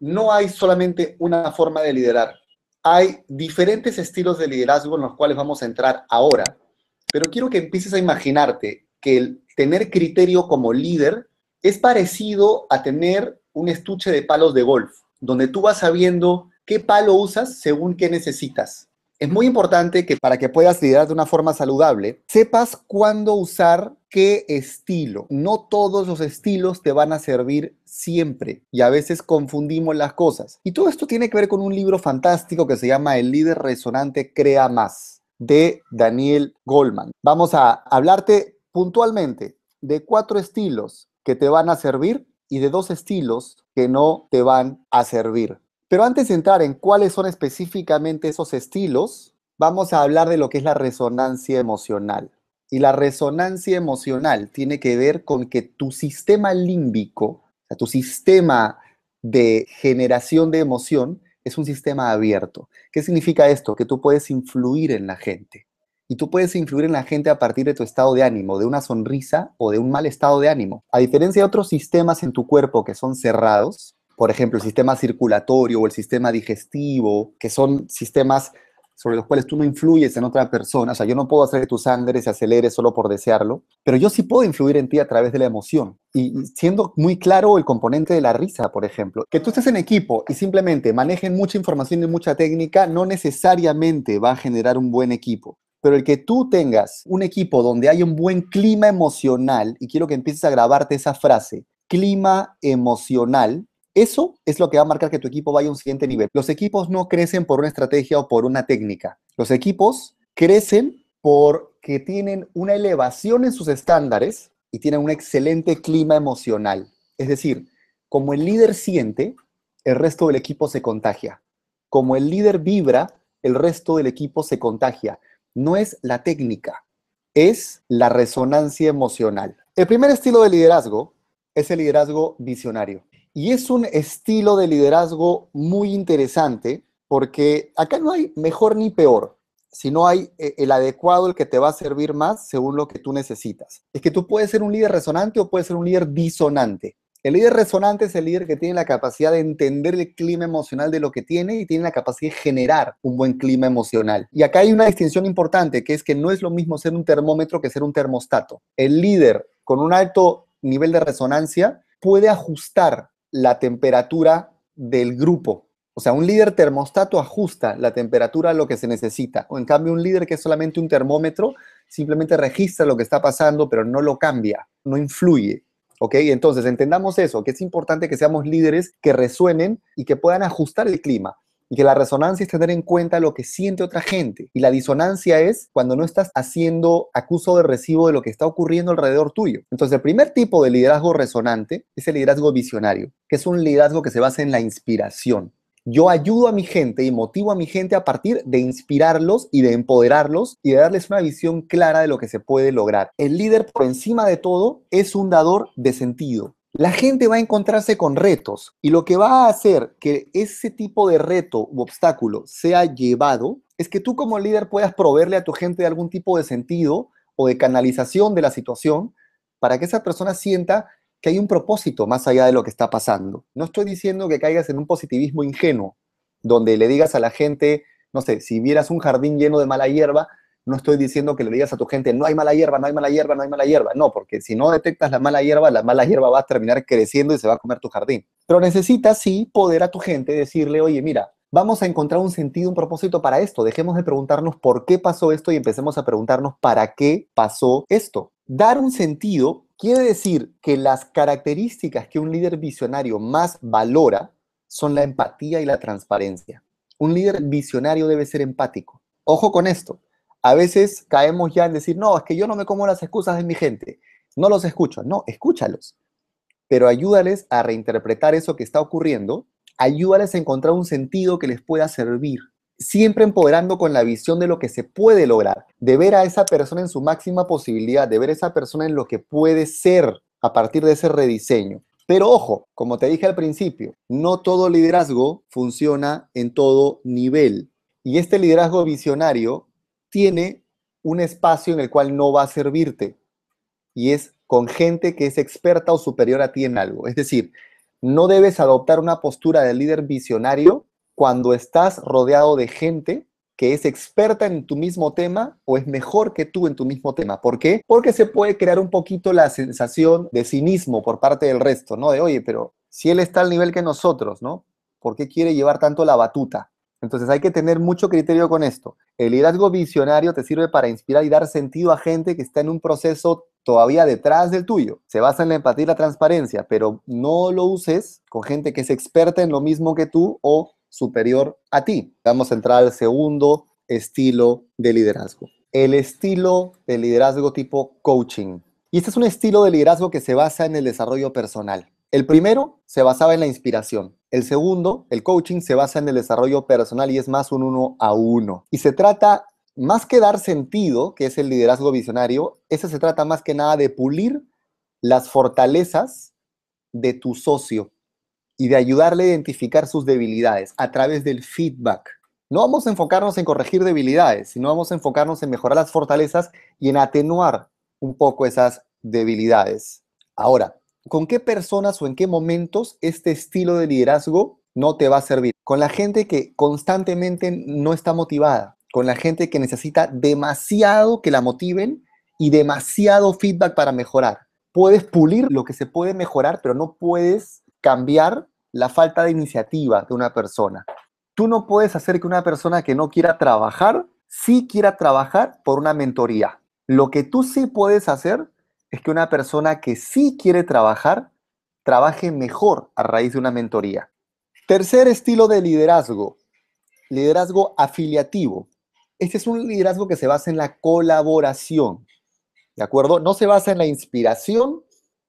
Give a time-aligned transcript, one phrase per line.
[0.00, 2.34] no hay solamente una forma de liderar.
[2.82, 6.44] Hay diferentes estilos de liderazgo en los cuales vamos a entrar ahora,
[7.12, 11.28] pero quiero que empieces a imaginarte que el tener criterio como líder
[11.62, 16.80] es parecido a tener un estuche de palos de golf, donde tú vas sabiendo qué
[16.80, 18.87] palo usas según qué necesitas.
[19.20, 23.96] Es muy importante que para que puedas liderar de una forma saludable, sepas cuándo usar
[24.08, 25.26] qué estilo.
[25.28, 30.60] No todos los estilos te van a servir siempre y a veces confundimos las cosas.
[30.62, 33.58] Y todo esto tiene que ver con un libro fantástico que se llama El líder
[33.58, 37.10] resonante crea más de Daniel Goldman.
[37.20, 42.90] Vamos a hablarte puntualmente de cuatro estilos que te van a servir y de dos
[42.90, 45.58] estilos que no te van a servir.
[45.88, 50.50] Pero antes de entrar en cuáles son específicamente esos estilos, vamos a hablar de lo
[50.50, 52.30] que es la resonancia emocional.
[52.70, 57.42] Y la resonancia emocional tiene que ver con que tu sistema límbico,
[57.78, 58.78] tu sistema
[59.22, 62.68] de generación de emoción, es un sistema abierto.
[62.92, 63.74] ¿Qué significa esto?
[63.74, 65.66] Que tú puedes influir en la gente.
[66.06, 68.66] Y tú puedes influir en la gente a partir de tu estado de ánimo, de
[68.66, 70.84] una sonrisa o de un mal estado de ánimo.
[70.92, 74.96] A diferencia de otros sistemas en tu cuerpo que son cerrados, por ejemplo, el sistema
[74.96, 78.50] circulatorio o el sistema digestivo, que son sistemas
[78.96, 80.90] sobre los cuales tú no influyes en otra persona.
[80.90, 83.96] O sea, yo no puedo hacer que tu sangre se acelere solo por desearlo, pero
[83.96, 85.96] yo sí puedo influir en ti a través de la emoción.
[86.12, 89.76] Y siendo muy claro el componente de la risa, por ejemplo, que tú estés en
[89.76, 94.90] equipo y simplemente manejen mucha información y mucha técnica, no necesariamente va a generar un
[94.90, 95.58] buen equipo.
[95.80, 100.08] Pero el que tú tengas un equipo donde hay un buen clima emocional, y quiero
[100.08, 103.64] que empieces a grabarte esa frase, clima emocional,
[104.02, 106.28] eso es lo que va a marcar que tu equipo vaya a un siguiente nivel.
[106.32, 109.18] Los equipos no crecen por una estrategia o por una técnica.
[109.36, 116.16] Los equipos crecen porque tienen una elevación en sus estándares y tienen un excelente clima
[116.16, 116.92] emocional.
[117.16, 117.68] Es decir,
[118.08, 119.36] como el líder siente,
[119.84, 121.42] el resto del equipo se contagia.
[121.88, 125.18] Como el líder vibra, el resto del equipo se contagia.
[125.54, 126.84] No es la técnica,
[127.34, 129.56] es la resonancia emocional.
[129.74, 131.14] El primer estilo de liderazgo
[131.54, 133.02] es el liderazgo visionario.
[133.38, 139.38] Y es un estilo de liderazgo muy interesante porque acá no hay mejor ni peor,
[139.70, 142.98] sino hay eh, el adecuado, el que te va a servir más según lo que
[142.98, 143.84] tú necesitas.
[143.92, 146.96] Es que tú puedes ser un líder resonante o puedes ser un líder disonante.
[147.22, 150.90] El líder resonante es el líder que tiene la capacidad de entender el clima emocional
[150.90, 154.26] de lo que tiene y tiene la capacidad de generar un buen clima emocional.
[154.32, 157.04] Y acá hay una distinción importante, que es que no es lo mismo ser un
[157.04, 158.62] termómetro que ser un termostato.
[158.76, 165.68] El líder con un alto nivel de resonancia puede ajustar la temperatura del grupo.
[165.94, 169.46] O sea, un líder termostato ajusta la temperatura a lo que se necesita.
[169.48, 171.54] O en cambio, un líder que es solamente un termómetro
[171.88, 175.64] simplemente registra lo que está pasando, pero no lo cambia, no influye.
[175.98, 176.14] ¿Ok?
[176.14, 180.86] Entonces, entendamos eso, que es importante que seamos líderes que resuenen y que puedan ajustar
[180.86, 181.36] el clima.
[181.70, 184.48] Y que la resonancia es tener en cuenta lo que siente otra gente.
[184.54, 188.46] Y la disonancia es cuando no estás haciendo acuso de recibo de lo que está
[188.46, 189.60] ocurriendo alrededor tuyo.
[189.70, 194.02] Entonces, el primer tipo de liderazgo resonante es el liderazgo visionario, que es un liderazgo
[194.02, 195.52] que se basa en la inspiración.
[195.90, 199.62] Yo ayudo a mi gente y motivo a mi gente a partir de inspirarlos y
[199.62, 203.12] de empoderarlos y de darles una visión clara de lo que se puede lograr.
[203.16, 207.40] El líder, por encima de todo, es un dador de sentido la gente va a
[207.40, 211.82] encontrarse con retos y lo que va a hacer que ese tipo de reto u
[211.82, 216.08] obstáculo sea llevado es que tú como líder puedas proveerle a tu gente de algún
[216.08, 219.12] tipo de sentido o de canalización de la situación
[219.58, 220.86] para que esa persona sienta
[221.20, 223.44] que hay un propósito más allá de lo que está pasando.
[223.54, 225.96] No estoy diciendo que caigas en un positivismo ingenuo,
[226.42, 229.88] donde le digas a la gente, no sé, si vieras un jardín lleno de mala
[229.88, 230.28] hierba,
[230.68, 232.92] no estoy diciendo que le digas a tu gente, no hay mala hierba, no hay
[232.92, 233.92] mala hierba, no hay mala hierba.
[233.94, 237.34] No, porque si no detectas la mala hierba, la mala hierba va a terminar creciendo
[237.34, 238.26] y se va a comer tu jardín.
[238.46, 242.68] Pero necesitas sí poder a tu gente decirle, oye, mira, vamos a encontrar un sentido,
[242.68, 243.64] un propósito para esto.
[243.64, 248.32] Dejemos de preguntarnos por qué pasó esto y empecemos a preguntarnos para qué pasó esto.
[248.46, 254.32] Dar un sentido quiere decir que las características que un líder visionario más valora
[254.66, 256.62] son la empatía y la transparencia.
[256.98, 259.00] Un líder visionario debe ser empático.
[259.24, 260.00] Ojo con esto
[260.42, 263.36] a veces caemos ya en decir, no, es que yo no me como las excusas
[263.36, 264.00] de mi gente,
[264.36, 265.02] no los escucho.
[265.02, 265.96] No, escúchalos,
[266.68, 269.46] pero ayúdales a reinterpretar eso que está ocurriendo,
[269.76, 272.40] ayúdales a encontrar un sentido que les pueda servir,
[272.78, 276.44] siempre empoderando con la visión de lo que se puede lograr, de ver a esa
[276.44, 280.14] persona en su máxima posibilidad, de ver a esa persona en lo que puede ser
[280.40, 281.82] a partir de ese rediseño.
[282.06, 287.70] Pero ojo, como te dije al principio, no todo liderazgo funciona en todo nivel.
[288.02, 289.67] Y este liderazgo visionario
[290.10, 290.64] tiene
[291.02, 293.18] un espacio en el cual no va a servirte
[293.94, 297.06] y es con gente que es experta o superior a ti en algo.
[297.06, 297.52] Es decir,
[298.00, 303.26] no debes adoptar una postura de líder visionario cuando estás rodeado de gente
[303.56, 307.16] que es experta en tu mismo tema o es mejor que tú en tu mismo
[307.16, 307.40] tema.
[307.40, 307.82] ¿Por qué?
[307.88, 312.12] Porque se puede crear un poquito la sensación de cinismo por parte del resto, ¿no?
[312.12, 314.64] De, oye, pero si él está al nivel que nosotros, ¿no?
[315.00, 316.70] ¿Por qué quiere llevar tanto la batuta?
[317.00, 318.96] Entonces hay que tener mucho criterio con esto.
[319.18, 322.68] El liderazgo visionario te sirve para inspirar y dar sentido a gente que está en
[322.68, 325.00] un proceso todavía detrás del tuyo.
[325.08, 328.82] Se basa en la empatía y la transparencia, pero no lo uses con gente que
[328.82, 332.16] es experta en lo mismo que tú o superior a ti.
[332.24, 335.48] Vamos a entrar al segundo estilo de liderazgo.
[335.72, 338.60] El estilo de liderazgo tipo coaching.
[338.92, 341.90] Y este es un estilo de liderazgo que se basa en el desarrollo personal.
[342.10, 344.16] El primero se basaba en la inspiración.
[344.30, 347.96] El segundo, el coaching, se basa en el desarrollo personal y es más un uno
[347.98, 348.64] a uno.
[348.70, 349.44] Y se trata,
[349.76, 353.76] más que dar sentido, que es el liderazgo visionario, ese se trata más que nada
[353.76, 354.42] de pulir
[355.02, 356.32] las fortalezas
[356.92, 357.92] de tu socio
[358.56, 362.08] y de ayudarle a identificar sus debilidades a través del feedback.
[362.48, 366.50] No vamos a enfocarnos en corregir debilidades, sino vamos a enfocarnos en mejorar las fortalezas
[366.78, 367.68] y en atenuar
[368.00, 370.02] un poco esas debilidades.
[370.34, 370.78] Ahora,
[371.08, 375.22] con qué personas o en qué momentos este estilo de liderazgo no te va a
[375.22, 375.52] servir.
[375.64, 381.30] Con la gente que constantemente no está motivada, con la gente que necesita demasiado que
[381.30, 382.04] la motiven
[382.38, 384.38] y demasiado feedback para mejorar.
[384.72, 390.06] Puedes pulir lo que se puede mejorar, pero no puedes cambiar la falta de iniciativa
[390.08, 390.84] de una persona.
[391.34, 395.78] Tú no puedes hacer que una persona que no quiera trabajar, sí quiera trabajar por
[395.78, 396.60] una mentoría.
[396.86, 398.50] Lo que tú sí puedes hacer
[398.90, 401.30] es que una persona que sí quiere trabajar,
[401.82, 404.10] trabaje mejor a raíz de una mentoría.
[404.66, 406.38] Tercer estilo de liderazgo,
[407.10, 408.68] liderazgo afiliativo.
[409.18, 412.06] Este es un liderazgo que se basa en la colaboración,
[412.76, 413.20] ¿de acuerdo?
[413.20, 414.82] No se basa en la inspiración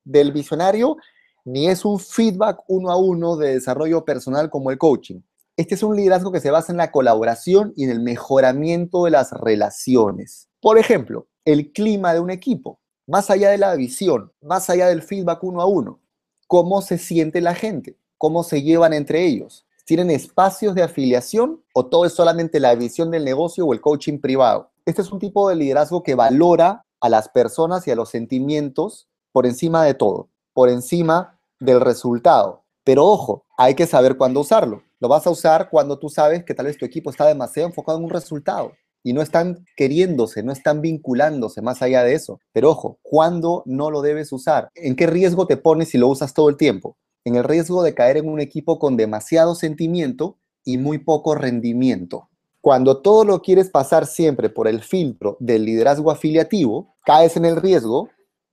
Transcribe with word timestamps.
del 0.03 0.31
visionario, 0.31 0.97
ni 1.45 1.67
es 1.67 1.85
un 1.85 2.00
feedback 2.00 2.59
uno 2.67 2.91
a 2.91 2.97
uno 2.97 3.35
de 3.38 3.55
desarrollo 3.55 4.05
personal 4.05 4.50
como 4.50 4.71
el 4.71 4.77
coaching. 4.77 5.21
Este 5.57 5.75
es 5.75 5.83
un 5.83 5.95
liderazgo 5.95 6.31
que 6.31 6.39
se 6.39 6.51
basa 6.51 6.71
en 6.71 6.77
la 6.77 6.91
colaboración 6.91 7.73
y 7.75 7.85
en 7.85 7.89
el 7.89 8.00
mejoramiento 8.00 9.05
de 9.05 9.12
las 9.12 9.31
relaciones. 9.31 10.47
Por 10.62 10.77
ejemplo, 10.77 11.27
el 11.44 11.71
clima 11.71 12.13
de 12.13 12.19
un 12.19 12.29
equipo 12.29 12.78
más 13.09 13.31
allá 13.31 13.50
de 13.50 13.57
la 13.57 13.75
visión, 13.75 14.31
más 14.39 14.69
allá 14.69 14.88
del 14.88 15.01
feedback 15.01 15.44
uno 15.44 15.61
a 15.61 15.65
uno, 15.65 16.00
cómo 16.45 16.83
se 16.83 17.00
siente 17.00 17.41
la 17.41 17.56
gente, 17.56 17.97
cómo 18.19 18.44
se 18.44 18.61
llevan 18.61 18.94
entre 18.94 19.25
ellos. 19.25 19.65
¿Tienen 19.83 20.11
espacios 20.11 20.75
de 20.75 20.83
afiliación 20.83 21.63
o 21.73 21.88
todo 21.88 22.06
es 22.06 22.13
solamente 22.13 22.59
la 22.59 22.75
visión 22.75 23.09
del 23.09 23.25
negocio 23.25 23.65
o 23.65 23.73
el 23.73 23.81
coaching 23.81 24.19
privado? 24.19 24.69
Este 24.85 25.01
es 25.01 25.11
un 25.11 25.17
tipo 25.17 25.50
de 25.50 25.56
liderazgo 25.56 26.03
que 26.03 26.13
valora 26.13 26.85
a 27.01 27.09
las 27.09 27.29
personas 27.29 27.88
y 27.88 27.91
a 27.91 27.95
los 27.95 28.09
sentimientos 28.09 29.09
por 29.31 29.47
encima 29.47 29.83
de 29.83 29.95
todo, 29.95 30.29
por 30.53 30.69
encima 30.69 31.39
del 31.59 31.81
resultado. 31.81 32.63
Pero 32.83 33.07
ojo, 33.07 33.44
hay 33.57 33.73
que 33.73 33.88
saber 33.88 34.17
cuándo 34.17 34.41
usarlo. 34.41 34.83
Lo 35.00 35.07
vas 35.07 35.25
a 35.25 35.31
usar 35.31 35.71
cuando 35.71 35.97
tú 35.97 36.09
sabes 36.09 36.44
que 36.44 36.53
tal 36.53 36.67
vez 36.67 36.77
tu 36.77 36.85
equipo 36.85 37.09
está 37.09 37.25
demasiado 37.25 37.69
enfocado 37.69 37.97
en 37.97 38.03
un 38.03 38.12
resultado 38.12 38.73
y 39.04 39.13
no 39.13 39.22
están 39.22 39.66
queriéndose, 39.75 40.44
no 40.44 40.51
están 40.51 40.81
vinculándose 40.81 41.62
más 41.62 41.81
allá 41.81 42.04
de 42.04 42.13
eso. 42.13 42.40
Pero 42.51 42.72
ojo, 42.72 43.00
¿cuándo 43.01 43.63
no 43.66 43.92
lo 43.92 44.01
debes 44.01 44.31
usar? 44.31 44.69
¿En 44.75 44.96
qué 44.96 45.07
riesgo 45.07 45.48
te 45.48 45.57
pones 45.57 45.90
si 45.90 45.98
lo 45.98 46.07
usas 46.07 46.34
todo 46.34 46.50
el 46.50 46.57
tiempo? 46.57 46.98
En 47.24 47.36
el 47.36 47.44
riesgo 47.44 47.84
de 47.84 47.94
caer 47.94 48.18
en 48.18 48.30
un 48.30 48.40
equipo 48.40 48.80
con 48.80 48.98
demasiado 48.98 49.56
sentimiento 49.56 50.38
y 50.63 50.78
muy 50.78 51.00
poco 51.00 51.36
rendimiento. 51.36 52.30
Cuando 52.62 53.01
todo 53.01 53.24
lo 53.24 53.42
quieres 53.42 53.69
pasar 53.69 54.06
siempre 54.06 54.50
por 54.50 54.68
el 54.68 54.81
filtro 54.81 55.38
del 55.40 55.63
liderazgo 55.63 56.12
afiliativo, 56.12 56.96
caes 57.06 57.38
en 57.38 57.46
el 57.46 57.56
riesgo 57.56 58.10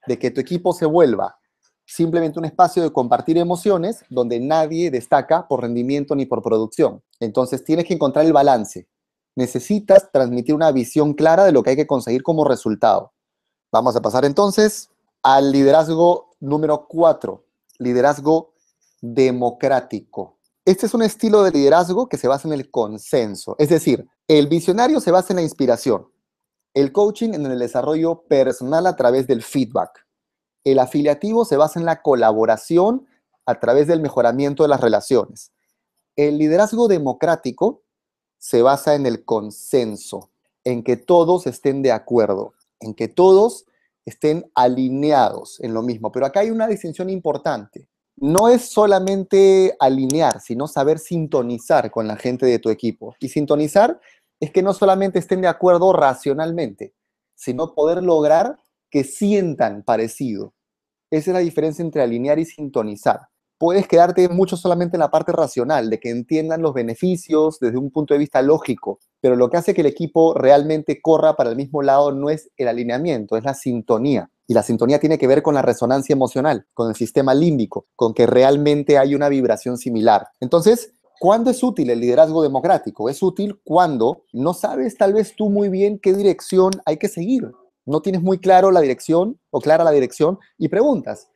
de 0.07 0.19
que 0.19 0.31
tu 0.31 0.41
equipo 0.41 0.73
se 0.73 0.87
vuelva 0.87 1.39
simplemente 1.87 2.39
un 2.39 2.45
espacio 2.45 2.83
de 2.83 2.93
compartir 2.93 3.39
emociones 3.39 4.05
donde 4.11 4.41
nadie 4.41 4.91
destaca 4.91 5.47
por 5.47 5.63
rendimiento 5.63 6.17
ni 6.17 6.27
por 6.27 6.43
producción. 6.43 7.03
Entonces 7.21 7.65
tienes 7.65 7.87
que 7.87 7.95
encontrar 7.95 8.27
el 8.27 8.33
balance 8.33 8.89
necesitas 9.37 10.11
transmitir 10.11 10.55
una 10.55 10.73
visión 10.73 11.15
clara 11.15 11.45
de 11.45 11.53
lo 11.53 11.63
que 11.63 11.71
hay 11.71 11.77
que 11.77 11.87
conseguir 11.87 12.23
como 12.23 12.45
resultado. 12.45 13.13
Vamos 13.71 13.95
a 13.95 14.03
pasar 14.03 14.25
entonces 14.25 14.91
al 15.23 15.53
liderazgo 15.53 16.31
número 16.41 16.87
cuatro, 16.89 17.45
liderazgo 17.79 18.55
democrático. 19.01 20.39
Este 20.65 20.87
es 20.87 20.95
un 20.95 21.03
estilo 21.03 21.45
de 21.45 21.53
liderazgo 21.53 22.09
que 22.09 22.17
se 22.17 22.27
basa 22.27 22.49
en 22.49 22.55
el 22.55 22.71
consenso, 22.71 23.55
es 23.59 23.69
decir, 23.69 24.09
el 24.27 24.49
visionario 24.49 25.01
se 25.01 25.13
basa 25.13 25.33
en 25.33 25.37
la 25.37 25.43
inspiración, 25.43 26.09
el 26.75 26.91
coaching 26.91 27.35
en 27.35 27.47
el 27.47 27.61
desarrollo 27.61 28.23
personal 28.23 28.87
a 28.89 28.97
través 28.97 29.29
del 29.29 29.45
feedback, 29.45 30.07
el 30.67 30.81
afiliativo 30.81 31.45
se 31.45 31.57
basa 31.57 31.79
en 31.79 31.87
la 31.87 32.03
colaboración 32.03 33.07
a 33.47 33.61
través 33.61 33.87
del 33.87 34.01
mejoramiento 34.01 34.65
de 34.65 34.69
las 34.69 34.81
relaciones. 34.81 35.53
El 36.17 36.39
liderazgo 36.39 36.89
democrático 36.89 37.85
se 38.39 38.63
basa 38.63 38.95
en 38.95 39.07
el 39.07 39.25
consenso, 39.25 40.31
en 40.65 40.83
que 40.83 40.97
todos 40.97 41.47
estén 41.47 41.83
de 41.83 41.93
acuerdo, 41.93 42.55
en 42.81 42.95
que 42.95 43.09
todos 43.09 43.67
estén 44.05 44.51
alineados 44.55 45.61
en 45.61 45.75
lo 45.75 45.83
mismo. 45.83 46.13
Pero 46.13 46.27
acá 46.27 46.41
hay 46.41 46.51
una 46.51 46.67
distinción 46.67 47.11
importante. 47.11 47.89
No 48.17 48.49
es 48.49 48.63
solamente 48.63 49.77
alinear, 49.79 50.41
sino 50.41 50.69
saber 50.69 50.99
sintonizar 50.99 51.91
con 51.91 52.07
la 52.07 52.17
gente 52.17 52.47
de 52.47 52.59
tu 52.59 52.71
equipo. 52.71 53.15
Y 53.21 53.29
sintonizar 53.29 54.01
es 54.41 54.51
que 54.51 54.63
no 54.63 54.73
solamente 54.73 55.19
estén 55.19 55.41
de 55.41 55.49
acuerdo 55.49 55.93
racionalmente, 55.93 56.95
sino 57.35 57.75
poder 57.75 58.03
lograr 58.03 58.59
que 58.91 59.05
sientan 59.05 59.83
parecido. 59.83 60.55
Esa 61.11 61.31
es 61.31 61.35
la 61.35 61.41
diferencia 61.41 61.83
entre 61.83 62.03
alinear 62.03 62.39
y 62.39 62.45
sintonizar 62.45 63.29
puedes 63.59 63.89
quedarte 63.89 64.29
mucho 64.29 64.57
solamente 64.57 64.97
en 64.97 65.01
la 65.01 65.11
parte 65.11 65.33
racional, 65.33 65.91
de 65.91 65.99
que 65.99 66.11
entiendan 66.11 66.63
los 66.63 66.75
beneficios 66.75 67.59
desde 67.61 67.79
un 67.79 67.91
punto 67.91 68.15
de 68.15 68.19
vista 68.19 68.43
lógico, 68.43 69.01
pero 69.21 69.37
lo 69.37 69.51
que 69.51 69.57
hace 69.57 69.75
que 69.75 69.81
el 69.81 69.87
equipo 69.87 70.35
realmente 70.35 71.01
corra 71.01 71.37
para 71.37 71.51
el 71.51 71.57
mismo 71.57 71.83
lado 71.83 72.13
no 72.13 72.31
es 72.31 72.51
el 72.57 72.69
alineamiento, 72.69 73.37
es 73.37 73.45
la 73.45 73.55
sintonía. 73.55 74.31
Y 74.49 74.55
la 74.55 74.63
sintonía 74.63 75.01
tiene 75.01 75.19
que 75.19 75.27
ver 75.27 75.43
con 75.43 75.55
la 75.55 75.63
resonancia 75.63 76.13
emocional, 76.13 76.67
con 76.73 76.89
el 76.89 76.95
sistema 76.95 77.35
límbico, 77.35 77.87
con 77.97 78.15
que 78.15 78.27
realmente 78.27 78.99
hay 78.99 79.15
una 79.15 79.29
vibración 79.29 79.77
similar. 79.77 80.29
Entonces, 80.39 80.93
¿cuándo 81.19 81.51
es 81.51 81.63
útil 81.65 81.91
el 81.91 82.01
liderazgo 82.01 82.43
democrático? 82.43 83.09
Es 83.09 83.23
útil 83.23 83.61
cuando 83.65 84.25
no 84.33 84.55
sabes 84.55 84.97
tal 84.97 85.15
vez 85.15 85.35
tú 85.35 85.51
muy 85.51 85.69
bien 85.69 85.99
qué 85.99 86.13
dirección 86.13 86.71
hay 86.85 86.99
que 86.99 87.09
seguir. 87.09 87.51
No 87.87 88.03
tienes 88.03 88.23
muy 88.23 88.39
claro 88.39 88.71
la 88.71 88.81
dirección 88.81 89.41
o 89.51 89.61
clara 89.61 89.83
la 89.83 89.91
dirección 89.91 90.39
y 90.59 90.69
preguntas, 90.69 91.29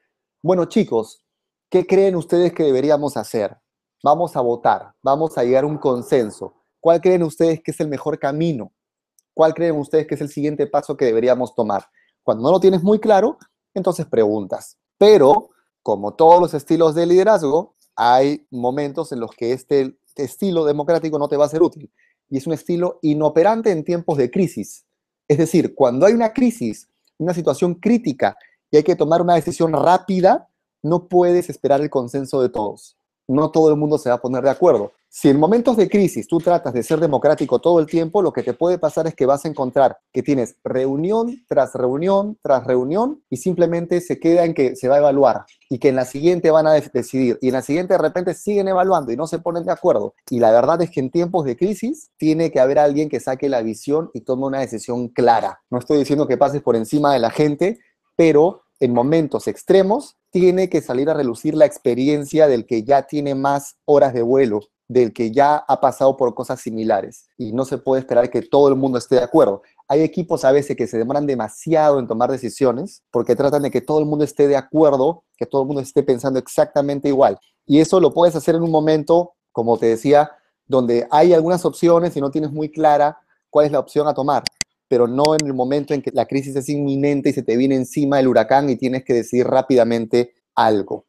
bueno 0.43 0.65
chicos, 0.65 1.23
¿Qué 1.71 1.87
creen 1.87 2.17
ustedes 2.17 2.53
que 2.53 2.65
deberíamos 2.65 3.17
hacer? 3.17 3.57
Vamos 4.03 4.35
a 4.35 4.41
votar, 4.41 4.93
vamos 5.03 5.39
a 5.39 5.45
llegar 5.45 5.62
a 5.62 5.69
un 5.69 5.79
consenso. 5.79 6.53
¿Cuál 6.81 7.00
creen 7.00 7.23
ustedes 7.23 7.62
que 7.62 7.71
es 7.71 7.79
el 7.79 7.87
mejor 7.87 8.19
camino? 8.19 8.73
¿Cuál 9.33 9.55
creen 9.55 9.77
ustedes 9.79 10.09
que 10.09 10.17
es 10.17 10.21
el 10.21 10.31
siguiente 10.31 10.67
paso 10.67 10.97
que 10.97 11.05
deberíamos 11.05 11.55
tomar? 11.55 11.85
Cuando 12.25 12.43
no 12.43 12.50
lo 12.50 12.59
tienes 12.59 12.83
muy 12.83 12.99
claro, 12.99 13.39
entonces 13.73 14.07
preguntas. 14.07 14.79
Pero, 14.99 15.50
como 15.81 16.15
todos 16.15 16.41
los 16.41 16.55
estilos 16.55 16.97
de 16.97 17.07
liderazgo, 17.07 17.77
hay 17.95 18.49
momentos 18.50 19.12
en 19.12 19.21
los 19.21 19.31
que 19.31 19.53
este 19.53 19.97
estilo 20.17 20.65
democrático 20.65 21.21
no 21.21 21.29
te 21.29 21.37
va 21.37 21.45
a 21.45 21.50
ser 21.50 21.62
útil. 21.62 21.89
Y 22.29 22.39
es 22.39 22.49
un 22.49 22.53
estilo 22.53 22.99
inoperante 23.03 23.71
en 23.71 23.85
tiempos 23.85 24.19
de 24.19 24.29
crisis. 24.29 24.87
Es 25.29 25.39
decir, 25.39 25.77
cuando 25.77 26.07
hay 26.07 26.15
una 26.15 26.33
crisis, 26.33 26.89
una 27.17 27.33
situación 27.33 27.75
crítica 27.75 28.37
y 28.73 28.79
hay 28.79 28.83
que 28.83 28.97
tomar 28.97 29.23
una 29.23 29.37
decisión 29.37 29.73
rápida, 29.73 30.50
no 30.82 31.08
puedes 31.08 31.50
esperar 31.50 31.80
el 31.80 31.90
consenso 31.90 32.42
de 32.42 32.49
todos. 32.49 32.96
No 33.28 33.50
todo 33.50 33.70
el 33.70 33.76
mundo 33.76 33.99
se 33.99 34.08
va 34.08 34.16
a 34.16 34.20
poner 34.20 34.42
de 34.42 34.50
acuerdo. 34.50 34.92
Si 35.12 35.28
en 35.28 35.40
momentos 35.40 35.76
de 35.76 35.88
crisis 35.88 36.28
tú 36.28 36.38
tratas 36.38 36.72
de 36.72 36.84
ser 36.84 37.00
democrático 37.00 37.58
todo 37.58 37.80
el 37.80 37.87
tiempo, 37.87 38.22
lo 38.22 38.32
que 38.32 38.44
te 38.44 38.54
puede 38.54 38.78
pasar 38.78 39.08
es 39.08 39.14
que 39.16 39.26
vas 39.26 39.44
a 39.44 39.49
encontrar 39.49 39.99
que 40.12 40.22
tienes 40.22 40.54
reunión 40.62 41.37
tras 41.49 41.75
reunión 41.75 42.38
tras 42.42 42.64
reunión 42.64 43.20
y 43.28 43.38
simplemente 43.38 44.00
se 44.00 44.20
queda 44.20 44.44
en 44.44 44.54
que 44.54 44.76
se 44.76 44.87
va 44.87 44.94
a 44.94 44.99
evaluar 44.99 45.46
y 45.68 45.80
que 45.80 45.88
en 45.88 45.96
la 45.96 46.04
siguiente 46.04 46.52
van 46.52 46.68
a 46.68 46.75
decidir 46.75 47.40
y 47.42 47.49
en 47.49 47.54
la 47.54 47.62
siguiente 47.62 47.94
de 47.94 47.99
repente 47.99 48.34
siguen 48.34 48.68
evaluando 48.68 49.10
y 49.10 49.16
no 49.16 49.26
se 49.26 49.40
ponen 49.40 49.64
de 49.64 49.72
acuerdo. 49.72 50.14
Y 50.28 50.38
la 50.38 50.52
verdad 50.52 50.80
es 50.80 50.90
que 50.90 51.00
en 51.00 51.10
tiempos 51.10 51.44
de 51.44 51.56
crisis 51.56 52.10
tiene 52.16 52.52
que 52.52 52.60
haber 52.60 52.78
alguien 52.78 53.08
que 53.08 53.18
saque 53.18 53.49
la 53.49 53.62
visión 53.62 54.10
y 54.14 54.20
tome 54.20 54.46
una 54.46 54.60
decisión 54.60 55.08
clara. 55.08 55.60
No 55.70 55.78
estoy 55.78 55.99
diciendo 55.99 56.28
que 56.28 56.37
pases 56.37 56.62
por 56.62 56.76
encima 56.76 57.12
de 57.12 57.18
la 57.18 57.30
gente, 57.30 57.80
pero 58.14 58.62
en 58.78 58.94
momentos 58.94 59.49
extremos 59.49 60.20
tiene 60.30 60.68
que 60.68 60.80
salir 60.80 61.10
a 61.10 61.14
relucir 61.14 61.54
la 61.54 61.66
experiencia 61.66 62.49
del 62.49 62.66
que 62.66 62.84
ya 62.84 63.02
tiene 63.02 63.34
más 63.34 63.76
horas 63.84 64.14
de 64.14 64.22
vuelo 64.22 64.60
del 64.90 65.12
que 65.12 65.30
ya 65.30 65.54
ha 65.54 65.80
pasado 65.80 66.16
por 66.16 66.34
cosas 66.34 66.60
similares 66.60 67.28
y 67.38 67.52
no 67.52 67.64
se 67.64 67.78
puede 67.78 68.00
esperar 68.00 68.28
que 68.28 68.42
todo 68.42 68.68
el 68.68 68.75
mundo 68.75 68.99
esté 68.99 69.14
de 69.14 69.22
acuerdo. 69.22 69.62
Hay 69.87 70.02
equipos 70.02 70.44
a 70.44 70.50
veces 70.50 70.76
que 70.76 70.88
se 70.88 70.99
demoran 70.99 71.28
demasiado 71.28 72.00
en 72.00 72.08
tomar 72.08 72.28
decisiones 72.28 73.04
porque 73.12 73.37
tratan 73.37 73.62
de 73.62 73.70
que 73.70 73.80
todo 73.80 74.00
el 74.00 74.06
mundo 74.06 74.25
esté 74.25 74.49
de 74.49 74.56
acuerdo, 74.56 75.22
que 75.37 75.46
todo 75.46 75.62
el 75.62 75.68
mundo 75.68 75.80
esté 75.80 76.02
pensando 76.02 76.40
exactamente 76.40 77.06
igual. 77.06 77.38
Y 77.66 77.78
eso 77.78 78.00
lo 78.00 78.12
puedes 78.12 78.34
hacer 78.34 78.56
en 78.56 78.62
un 78.62 78.72
momento, 78.72 79.34
como 79.52 79.78
te 79.78 79.87
decía, 79.87 80.32
donde 80.66 81.06
hay 81.12 81.34
algunas 81.34 81.64
opciones 81.64 82.16
y 82.16 82.20
no 82.20 82.32
tienes 82.32 82.50
muy 82.50 82.68
clara 82.68 83.16
cuál 83.49 83.66
es 83.66 83.72
la 83.72 83.78
opción 83.78 84.08
a 84.08 84.14
tomar, 84.14 84.42
pero 84.90 85.06
no 85.06 85.37
en 85.40 85.47
el 85.47 85.54
momento 85.54 85.94
en 85.94 86.02
que 86.02 86.11
la 86.12 86.26
crisis 86.26 86.56
es 86.56 86.68
inminente 86.68 87.30
y 87.30 87.32
se 87.32 87.44
te 87.44 87.56
viene 87.56 87.76
encima 87.76 88.18
el 88.18 88.26
huracán 88.26 88.68
y 88.68 88.76
tienes 88.76 89.04
que 89.04 89.14
decidir 89.14 89.47
rápidamente 89.47 90.35
algo. 90.56 91.06